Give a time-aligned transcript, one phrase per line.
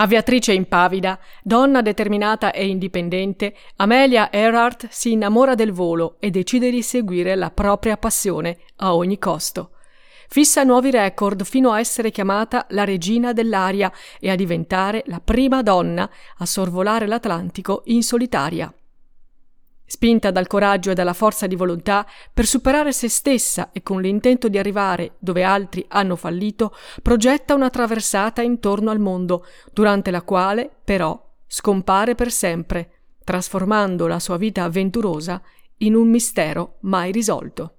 [0.00, 6.80] Aviatrice impavida, donna determinata e indipendente, Amelia Earhart si innamora del volo e decide di
[6.80, 9.72] seguire la propria passione a ogni costo.
[10.26, 15.60] Fissa nuovi record fino a essere chiamata la regina dell'aria e a diventare la prima
[15.60, 16.08] donna
[16.38, 18.72] a sorvolare l'Atlantico in solitaria.
[19.92, 24.48] Spinta dal coraggio e dalla forza di volontà per superare se stessa e con l'intento
[24.48, 26.72] di arrivare dove altri hanno fallito,
[27.02, 32.90] progetta una traversata intorno al mondo, durante la quale, però, scompare per sempre,
[33.24, 35.42] trasformando la sua vita avventurosa
[35.78, 37.78] in un mistero mai risolto.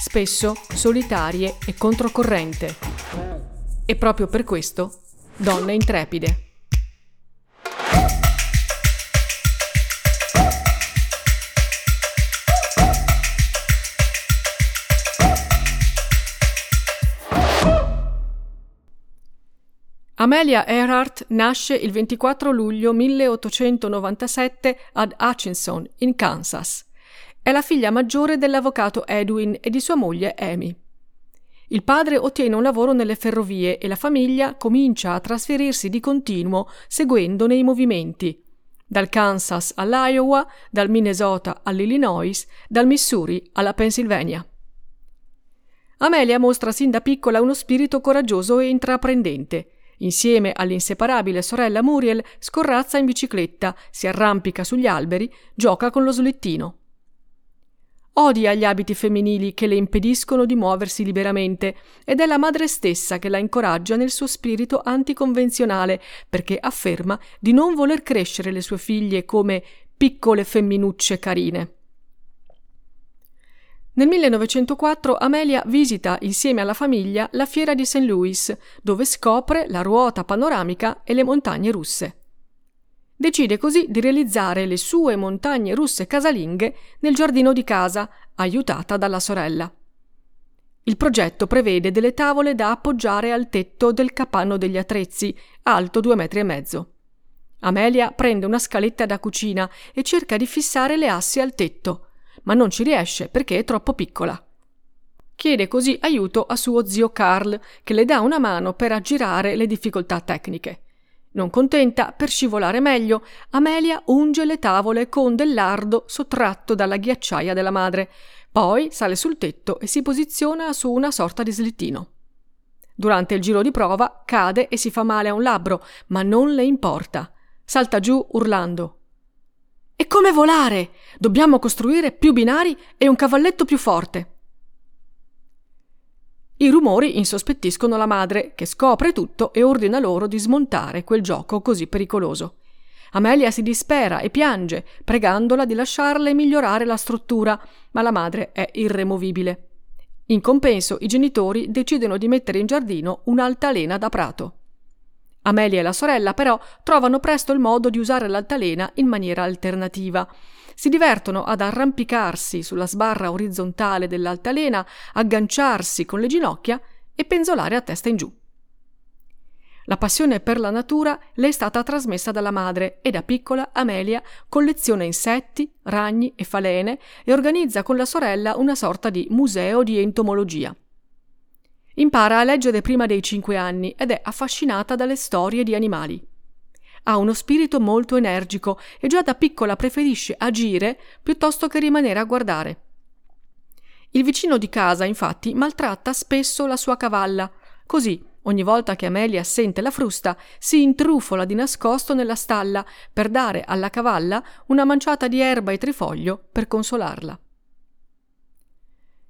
[0.00, 2.74] spesso solitarie e controcorrente.
[3.84, 5.00] E proprio per questo,
[5.36, 6.44] donne intrepide.
[20.24, 26.86] Amelia Earhart nasce il 24 luglio 1897 ad Hutchinson, in Kansas.
[27.44, 30.74] È la figlia maggiore dell'avvocato Edwin e di sua moglie Amy.
[31.68, 36.70] Il padre ottiene un lavoro nelle ferrovie e la famiglia comincia a trasferirsi di continuo
[36.88, 38.42] seguendone i movimenti.
[38.86, 44.42] Dal Kansas all'Iowa, dal Minnesota all'Illinois, dal Missouri alla Pennsylvania.
[45.98, 49.68] Amelia mostra sin da piccola uno spirito coraggioso e intraprendente.
[49.98, 56.78] Insieme all'inseparabile sorella Muriel scorrazza in bicicletta, si arrampica sugli alberi, gioca con lo slittino.
[58.16, 63.18] Odia gli abiti femminili che le impediscono di muoversi liberamente ed è la madre stessa
[63.18, 68.78] che la incoraggia nel suo spirito anticonvenzionale perché afferma di non voler crescere le sue
[68.78, 69.62] figlie come
[69.96, 71.72] piccole femminucce carine.
[73.94, 77.98] Nel 1904 Amelia visita insieme alla famiglia la fiera di St.
[77.98, 82.23] Louis, dove scopre la ruota panoramica e le montagne russe.
[83.16, 89.20] Decide così di realizzare le sue montagne russe casalinghe nel giardino di casa, aiutata dalla
[89.20, 89.72] sorella.
[90.86, 96.14] Il progetto prevede delle tavole da appoggiare al tetto del capanno degli attrezzi, alto due
[96.14, 96.90] metri e mezzo.
[97.60, 102.08] Amelia prende una scaletta da cucina e cerca di fissare le assi al tetto,
[102.42, 104.44] ma non ci riesce perché è troppo piccola.
[105.34, 109.66] Chiede così aiuto a suo zio Carl, che le dà una mano per aggirare le
[109.66, 110.82] difficoltà tecniche.
[111.34, 117.54] Non contenta, per scivolare meglio, Amelia unge le tavole con del lardo sottratto dalla ghiacciaia
[117.54, 118.10] della madre.
[118.52, 122.10] Poi sale sul tetto e si posiziona su una sorta di slittino.
[122.94, 126.54] Durante il giro di prova cade e si fa male a un labbro, ma non
[126.54, 127.32] le importa.
[127.64, 128.98] Salta giù urlando.
[129.96, 130.90] E come volare?
[131.18, 134.33] Dobbiamo costruire più binari e un cavalletto più forte.
[136.56, 141.60] I rumori insospettiscono la madre, che scopre tutto e ordina loro di smontare quel gioco
[141.60, 142.58] così pericoloso.
[143.12, 147.60] Amelia si dispera e piange, pregandola di lasciarle migliorare la struttura,
[147.90, 149.68] ma la madre è irremovibile.
[150.26, 154.52] In compenso, i genitori decidono di mettere in giardino un'altalena da prato.
[155.42, 160.26] Amelia e la sorella, però, trovano presto il modo di usare l'altalena in maniera alternativa
[160.74, 166.80] si divertono ad arrampicarsi sulla sbarra orizzontale dell'altalena, agganciarsi con le ginocchia
[167.14, 168.32] e penzolare a testa in giù.
[169.86, 174.22] La passione per la natura le è stata trasmessa dalla madre e da piccola Amelia
[174.48, 179.98] colleziona insetti, ragni e falene e organizza con la sorella una sorta di museo di
[179.98, 180.74] entomologia.
[181.96, 186.33] Impara a leggere prima dei cinque anni ed è affascinata dalle storie di animali.
[187.04, 192.24] Ha uno spirito molto energico e già da piccola preferisce agire piuttosto che rimanere a
[192.24, 192.80] guardare.
[194.10, 197.50] Il vicino di casa, infatti, maltratta spesso la sua cavalla.
[197.84, 203.28] Così, ogni volta che Amelia sente la frusta, si intrufola di nascosto nella stalla per
[203.28, 207.38] dare alla cavalla una manciata di erba e trifoglio per consolarla.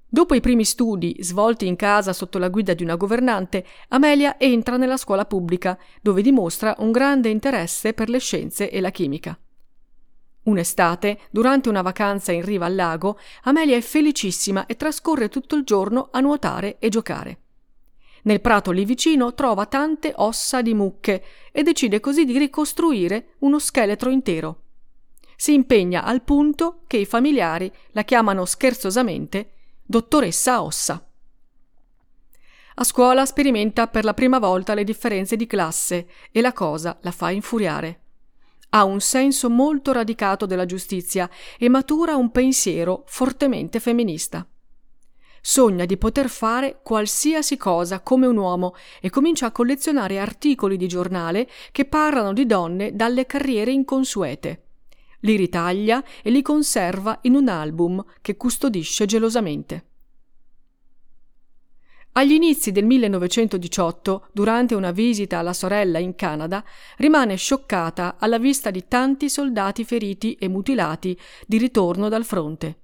[0.07, 4.77] Dopo i primi studi svolti in casa sotto la guida di una governante, Amelia entra
[4.77, 9.37] nella scuola pubblica, dove dimostra un grande interesse per le scienze e la chimica.
[10.43, 15.63] Un'estate, durante una vacanza in riva al lago, Amelia è felicissima e trascorre tutto il
[15.63, 17.39] giorno a nuotare e giocare.
[18.23, 23.59] Nel prato lì vicino trova tante ossa di mucche e decide così di ricostruire uno
[23.59, 24.61] scheletro intero.
[25.35, 29.54] Si impegna al punto che i familiari la chiamano scherzosamente
[29.85, 31.07] dottoressa Ossa.
[32.77, 37.11] A scuola sperimenta per la prima volta le differenze di classe e la cosa la
[37.11, 38.01] fa infuriare.
[38.69, 44.45] Ha un senso molto radicato della giustizia e matura un pensiero fortemente femminista.
[45.39, 50.87] Sogna di poter fare qualsiasi cosa come un uomo e comincia a collezionare articoli di
[50.87, 54.64] giornale che parlano di donne dalle carriere inconsuete.
[55.21, 59.85] Li ritaglia e li conserva in un album che custodisce gelosamente.
[62.17, 66.63] Agli inizi del 1918, durante una visita alla sorella in Canada,
[66.97, 72.77] rimane scioccata alla vista di tanti soldati feriti e mutilati di ritorno dal fronte.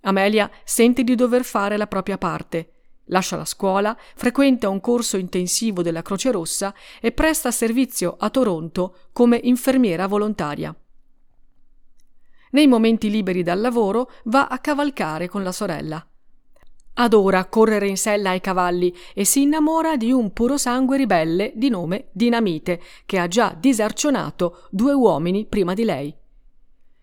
[0.00, 2.72] Amelia sente di dover fare la propria parte.
[3.04, 8.96] Lascia la scuola, frequenta un corso intensivo della Croce Rossa e presta servizio a Toronto
[9.12, 10.74] come infermiera volontaria.
[12.56, 16.02] Nei momenti liberi dal lavoro va a cavalcare con la sorella.
[16.94, 22.06] Adora correre in sella ai cavalli e si innamora di un purosangue ribelle di nome
[22.12, 26.16] Dinamite, che ha già disarcionato due uomini prima di lei.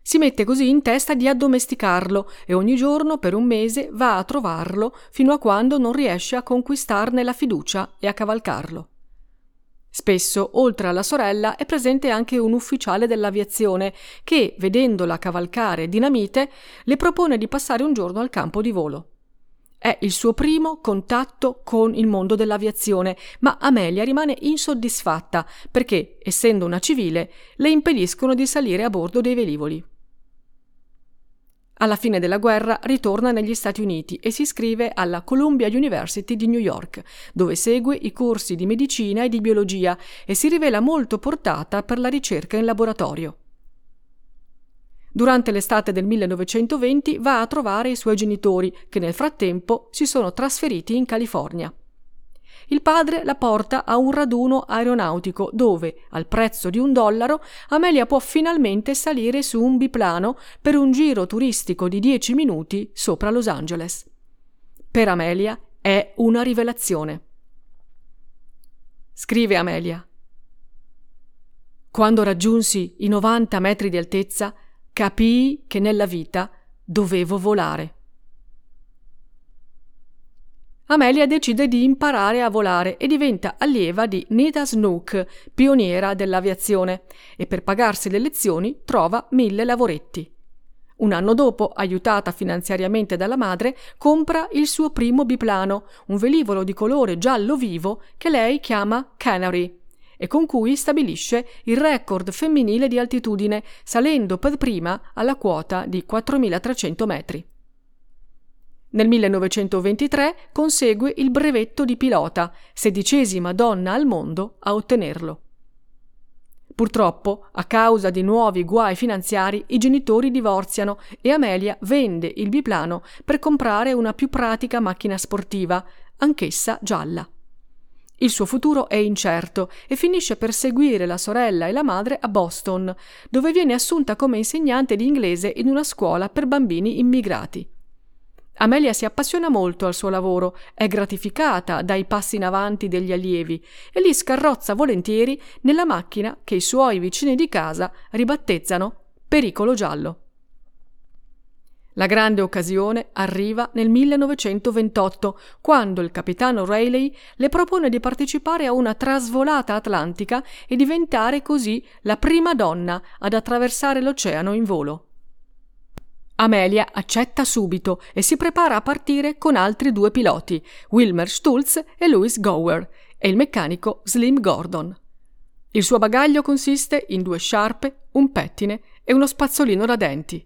[0.02, 4.24] Si mette così in testa di addomesticarlo e ogni giorno per un mese va a
[4.24, 8.88] trovarlo fino a quando non riesce a conquistarne la fiducia e a cavalcarlo.
[9.95, 13.94] Spesso, oltre alla sorella, è presente anche un ufficiale dell'aviazione
[14.24, 16.50] che, vedendola cavalcare dinamite,
[16.86, 19.10] le propone di passare un giorno al campo di volo.
[19.78, 26.66] È il suo primo contatto con il mondo dell'aviazione, ma Amelia rimane insoddisfatta perché, essendo
[26.66, 29.93] una civile, le impediscono di salire a bordo dei velivoli.
[31.78, 36.48] Alla fine della guerra ritorna negli Stati Uniti e si iscrive alla Columbia University di
[36.48, 37.02] New York,
[37.34, 42.00] dove segue i corsi di medicina e di biologia e si rivela molto portata per
[42.00, 43.38] la ricerca in laboratorio.
[45.12, 50.34] Durante l'estate del 1920 va a trovare i suoi genitori, che nel frattempo si sono
[50.34, 51.74] trasferiti in California
[52.68, 58.06] il padre la porta a un raduno aeronautico dove, al prezzo di un dollaro, Amelia
[58.06, 63.48] può finalmente salire su un biplano per un giro turistico di dieci minuti sopra Los
[63.48, 64.10] Angeles.
[64.89, 67.21] Per Amelia è una rivelazione.
[69.13, 70.06] Scrive Amelia.
[71.92, 74.54] Quando raggiunsi i 90 metri di altezza,
[74.92, 76.50] capii che nella vita
[76.83, 77.95] dovevo volare.
[80.94, 87.06] Amelia decide di imparare a volare e diventa allieva di Nita Snook, pioniera dell'aviazione,
[87.36, 90.31] e per pagarsi le lezioni trova mille lavoretti.
[90.98, 96.74] Un anno dopo, aiutata finanziariamente dalla madre, compra il suo primo biplano, un velivolo di
[96.74, 99.80] colore giallo vivo che lei chiama Canary
[100.16, 106.06] e con cui stabilisce il record femminile di altitudine, salendo per prima alla quota di
[106.06, 107.45] 4300 metri.
[108.94, 115.40] Nel 1923 consegue il brevetto di pilota, sedicesima donna al mondo a ottenerlo.
[116.75, 123.01] Purtroppo, a causa di nuovi guai finanziari, i genitori divorziano e Amelia vende il biplano
[123.25, 125.84] per comprare una più pratica macchina sportiva,
[126.18, 127.28] anch'essa gialla.
[128.18, 132.28] Il suo futuro è incerto e finisce per seguire la sorella e la madre a
[132.28, 132.95] Boston,
[133.30, 137.72] dove viene assunta come insegnante di inglese in una scuola per bambini immigrati.
[138.57, 143.64] Amelia si appassiona molto al suo lavoro, è gratificata dai passi in avanti degli allievi
[143.92, 148.95] e li scarrozza volentieri nella macchina che i suoi vicini di casa ribattezzano
[149.28, 150.18] Pericolo giallo.
[151.94, 158.74] La grande occasione arriva nel 1928, quando il capitano Rayleigh le propone di partecipare a
[158.74, 165.07] una trasvolata atlantica e diventare così la prima donna ad attraversare l'oceano in volo.
[166.35, 172.07] Amelia accetta subito e si prepara a partire con altri due piloti, Wilmer Stulz e
[172.07, 174.95] Louis Gower, e il meccanico Slim Gordon.
[175.71, 180.45] Il suo bagaglio consiste in due sciarpe, un pettine e uno spazzolino da denti.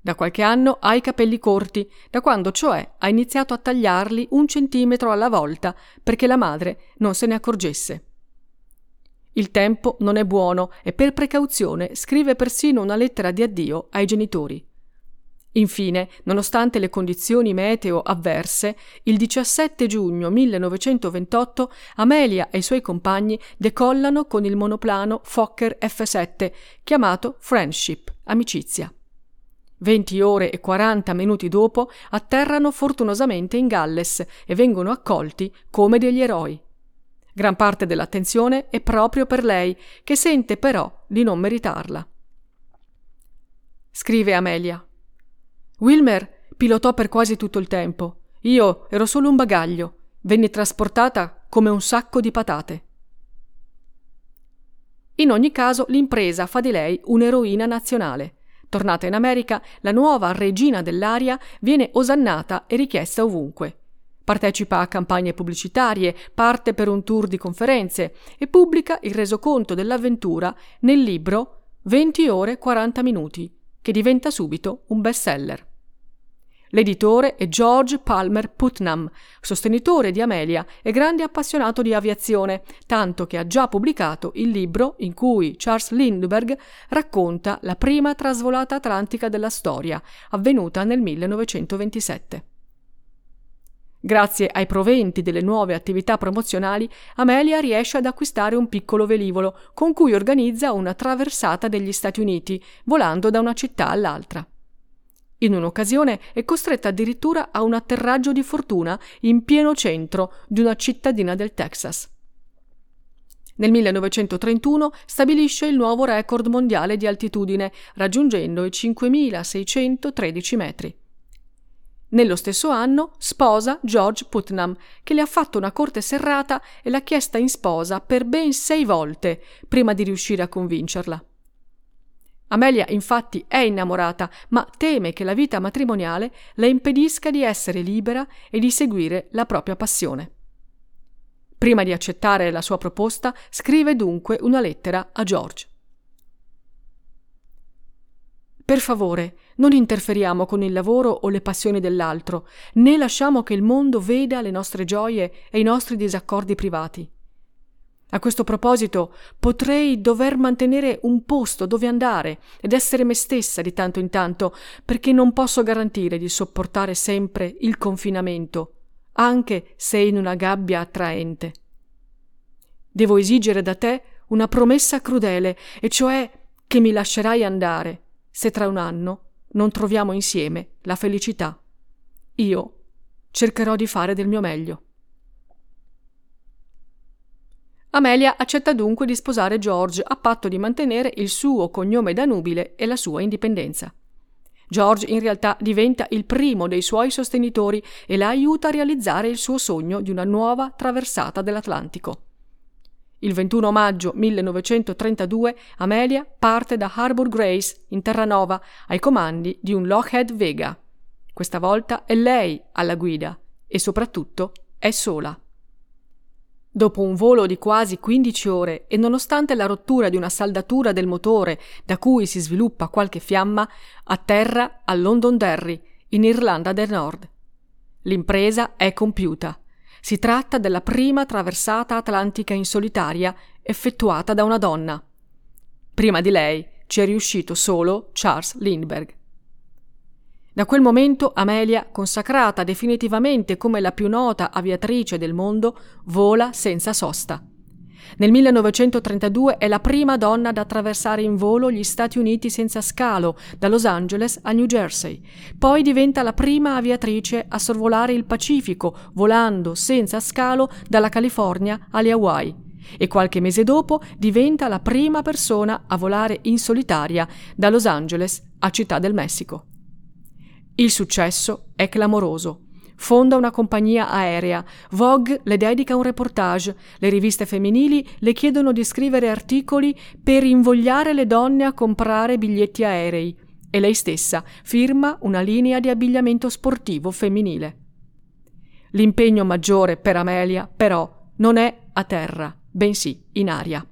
[0.00, 4.46] Da qualche anno ha i capelli corti, da quando cioè ha iniziato a tagliarli un
[4.46, 8.04] centimetro alla volta perché la madre non se ne accorgesse.
[9.32, 14.04] Il tempo non è buono e per precauzione scrive persino una lettera di addio ai
[14.04, 14.64] genitori.
[15.56, 23.38] Infine, nonostante le condizioni meteo avverse, il 17 giugno 1928 Amelia e i suoi compagni
[23.56, 28.92] decollano con il monoplano Fokker F7, chiamato Friendship, amicizia.
[29.78, 36.20] 20 ore e 40 minuti dopo atterrano fortunosamente in Galles e vengono accolti come degli
[36.20, 36.58] eroi.
[37.32, 42.06] Gran parte dell'attenzione è proprio per lei, che sente però di non meritarla.
[43.90, 44.84] Scrive Amelia.
[45.84, 48.20] Wilmer pilotò per quasi tutto il tempo.
[48.44, 49.96] Io ero solo un bagaglio.
[50.22, 52.84] Venni trasportata come un sacco di patate.
[55.16, 58.36] In ogni caso, l'impresa fa di lei un'eroina nazionale.
[58.70, 63.76] Tornata in America, la nuova regina dell'aria viene osannata e richiesta ovunque.
[64.24, 70.56] Partecipa a campagne pubblicitarie, parte per un tour di conferenze e pubblica il resoconto dell'avventura
[70.80, 75.72] nel libro 20 ore 40 minuti, che diventa subito un bestseller.
[76.74, 79.08] L'editore è George Palmer Putnam,
[79.40, 84.96] sostenitore di Amelia e grande appassionato di aviazione, tanto che ha già pubblicato il libro
[84.98, 92.44] in cui Charles Lindbergh racconta la prima trasvolata atlantica della storia, avvenuta nel 1927.
[94.00, 99.92] Grazie ai proventi delle nuove attività promozionali, Amelia riesce ad acquistare un piccolo velivolo con
[99.92, 104.44] cui organizza una traversata degli Stati Uniti, volando da una città all'altra.
[105.44, 110.74] In un'occasione è costretta addirittura a un atterraggio di fortuna in pieno centro di una
[110.74, 112.08] cittadina del Texas.
[113.56, 120.96] Nel 1931 stabilisce il nuovo record mondiale di altitudine, raggiungendo i 5.613 metri.
[122.08, 127.02] Nello stesso anno sposa George Putnam, che le ha fatto una corte serrata e l'ha
[127.02, 131.22] chiesta in sposa per ben sei volte prima di riuscire a convincerla.
[132.54, 138.24] Amelia infatti è innamorata, ma teme che la vita matrimoniale le impedisca di essere libera
[138.48, 140.30] e di seguire la propria passione.
[141.58, 145.66] Prima di accettare la sua proposta, scrive dunque una lettera a George.
[148.64, 153.62] Per favore, non interferiamo con il lavoro o le passioni dell'altro, né lasciamo che il
[153.62, 157.10] mondo veda le nostre gioie e i nostri disaccordi privati.
[158.14, 163.72] A questo proposito potrei dover mantenere un posto dove andare ed essere me stessa di
[163.72, 164.54] tanto in tanto,
[164.84, 168.74] perché non posso garantire di sopportare sempre il confinamento,
[169.14, 171.52] anche se in una gabbia attraente.
[172.88, 176.30] Devo esigere da te una promessa crudele, e cioè
[176.68, 179.22] che mi lascerai andare se tra un anno
[179.54, 181.60] non troviamo insieme la felicità.
[182.36, 182.74] Io
[183.32, 184.82] cercherò di fare del mio meglio.
[187.96, 192.74] Amelia accetta dunque di sposare George a patto di mantenere il suo cognome da nubile
[192.74, 193.94] e la sua indipendenza.
[194.68, 199.36] George in realtà diventa il primo dei suoi sostenitori e la aiuta a realizzare il
[199.36, 202.22] suo sogno di una nuova traversata dell'Atlantico.
[203.20, 209.86] Il 21 maggio 1932 Amelia parte da Harbour Grace in Terranova ai comandi di un
[209.86, 210.76] Lockheed Vega.
[211.32, 215.38] Questa volta è lei alla guida e soprattutto è sola.
[216.76, 221.06] Dopo un volo di quasi 15 ore e nonostante la rottura di una saldatura del
[221.06, 223.68] motore da cui si sviluppa qualche fiamma,
[224.02, 227.28] atterra a Londonderry, in Irlanda del Nord.
[228.02, 229.56] L'impresa è compiuta.
[230.00, 235.00] Si tratta della prima traversata atlantica in solitaria effettuata da una donna.
[235.94, 239.14] Prima di lei ci è riuscito solo Charles Lindbergh.
[240.56, 246.92] Da quel momento Amelia, consacrata definitivamente come la più nota aviatrice del mondo, vola senza
[246.92, 247.44] sosta.
[248.18, 253.36] Nel 1932 è la prima donna ad attraversare in volo gli Stati Uniti senza scalo,
[253.58, 255.20] da Los Angeles a New Jersey.
[255.58, 262.12] Poi diventa la prima aviatrice a sorvolare il Pacifico, volando senza scalo dalla California alle
[262.12, 262.54] Hawaii.
[262.96, 268.40] E qualche mese dopo diventa la prima persona a volare in solitaria da Los Angeles
[268.60, 269.64] a Città del Messico.
[270.76, 272.60] Il successo è clamoroso.
[272.96, 278.82] Fonda una compagnia aerea, Vogue le dedica un reportage, le riviste femminili le chiedono di
[278.82, 283.36] scrivere articoli per invogliare le donne a comprare biglietti aerei
[283.70, 287.78] e lei stessa firma una linea di abbigliamento sportivo femminile.
[288.90, 293.84] L'impegno maggiore per Amelia, però, non è a terra, bensì in aria.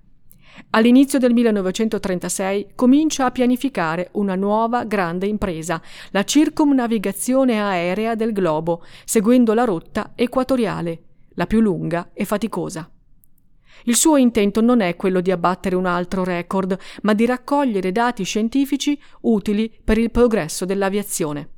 [0.70, 5.80] All'inizio del 1936 comincia a pianificare una nuova grande impresa,
[6.10, 11.02] la circumnavigazione aerea del globo, seguendo la rotta equatoriale,
[11.34, 12.88] la più lunga e faticosa.
[13.84, 18.22] Il suo intento non è quello di abbattere un altro record, ma di raccogliere dati
[18.22, 21.48] scientifici utili per il progresso dell'aviazione.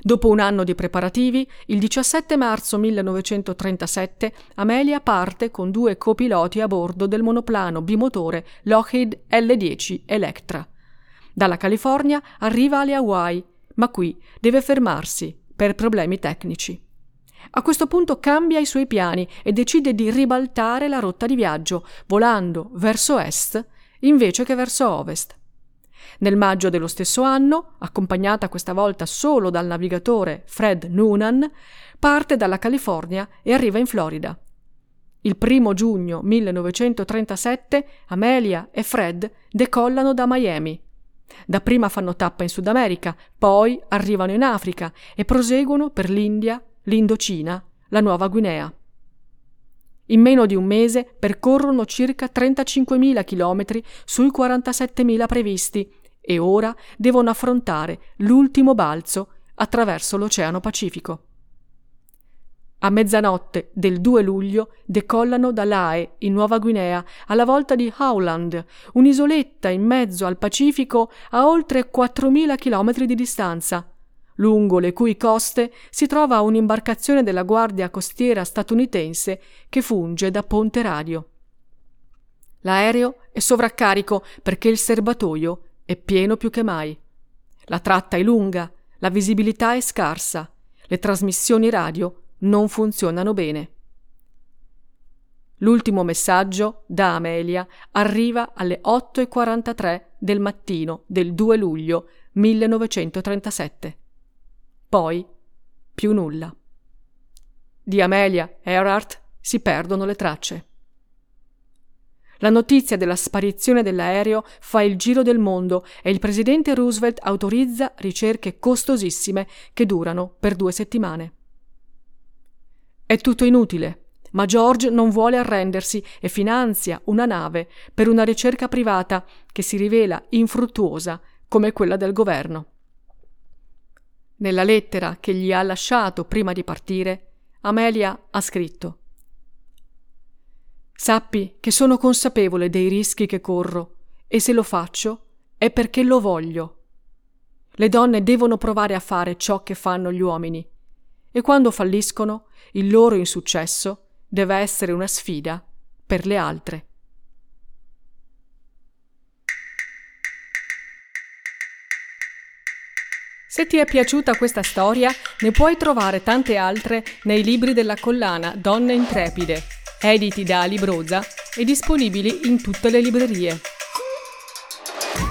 [0.00, 6.66] Dopo un anno di preparativi, il 17 marzo 1937 Amelia parte con due copiloti a
[6.66, 10.66] bordo del monoplano bimotore Lockheed L-10 Electra.
[11.32, 16.82] Dalla California arriva alle Hawaii, ma qui deve fermarsi per problemi tecnici.
[17.50, 21.86] A questo punto cambia i suoi piani e decide di ribaltare la rotta di viaggio,
[22.06, 23.64] volando verso est
[24.00, 25.36] invece che verso ovest.
[26.18, 31.50] Nel maggio dello stesso anno, accompagnata questa volta solo dal navigatore Fred Noonan,
[31.98, 34.38] parte dalla California e arriva in Florida.
[35.22, 40.80] Il primo giugno 1937 Amelia e Fred decollano da Miami.
[41.44, 47.62] Dapprima fanno tappa in Sud America, poi arrivano in Africa e proseguono per l'India, l'Indocina,
[47.88, 48.72] la Nuova Guinea.
[50.10, 55.92] In meno di un mese percorrono circa 35.000 chilometri sui 47.000 previsti
[56.26, 61.20] e ora devono affrontare l'ultimo balzo attraverso l'Oceano Pacifico.
[62.80, 68.64] A mezzanotte del 2 luglio decollano da Lae, in Nuova Guinea, alla volta di Howland,
[68.92, 73.88] un'isoletta in mezzo al Pacifico a oltre 4.000 chilometri di distanza,
[74.36, 79.40] lungo le cui coste si trova un'imbarcazione della Guardia Costiera statunitense
[79.70, 81.28] che funge da ponte radio.
[82.60, 86.98] L'aereo è sovraccarico perché il serbatoio è pieno più che mai.
[87.66, 90.50] La tratta è lunga, la visibilità è scarsa,
[90.88, 93.70] le trasmissioni radio non funzionano bene.
[95.60, 103.96] L'ultimo messaggio da Amelia arriva alle 8.43 del mattino del 2 luglio 1937.
[104.88, 105.26] Poi
[105.94, 106.54] più nulla.
[107.82, 110.66] Di Amelia Earhart si perdono le tracce.
[112.38, 117.92] La notizia della sparizione dell'aereo fa il giro del mondo e il presidente Roosevelt autorizza
[117.96, 121.32] ricerche costosissime che durano per due settimane.
[123.06, 128.68] È tutto inutile, ma George non vuole arrendersi e finanzia una nave per una ricerca
[128.68, 132.66] privata che si rivela infruttuosa come quella del governo.
[134.38, 137.30] Nella lettera che gli ha lasciato prima di partire,
[137.62, 138.98] Amelia ha scritto
[140.96, 143.94] Sappi che sono consapevole dei rischi che corro
[144.26, 145.24] e se lo faccio
[145.58, 146.72] è perché lo voglio.
[147.72, 150.66] Le donne devono provare a fare ciò che fanno gli uomini
[151.30, 155.62] e quando falliscono il loro insuccesso deve essere una sfida
[156.06, 156.86] per le altre.
[163.46, 168.54] Se ti è piaciuta questa storia, ne puoi trovare tante altre nei libri della collana
[168.54, 169.62] Donne Intrepide,
[170.00, 173.60] editi da Libroza e disponibili in tutte le librerie.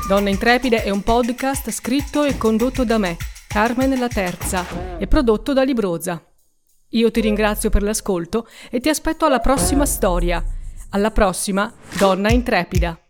[0.07, 5.53] Donne Intrepide è un podcast scritto e condotto da me, Carmen La Terza, e prodotto
[5.53, 6.23] da Libroza.
[6.89, 10.43] Io ti ringrazio per l'ascolto e ti aspetto alla prossima storia.
[10.89, 13.04] Alla prossima, Donna Intrepida.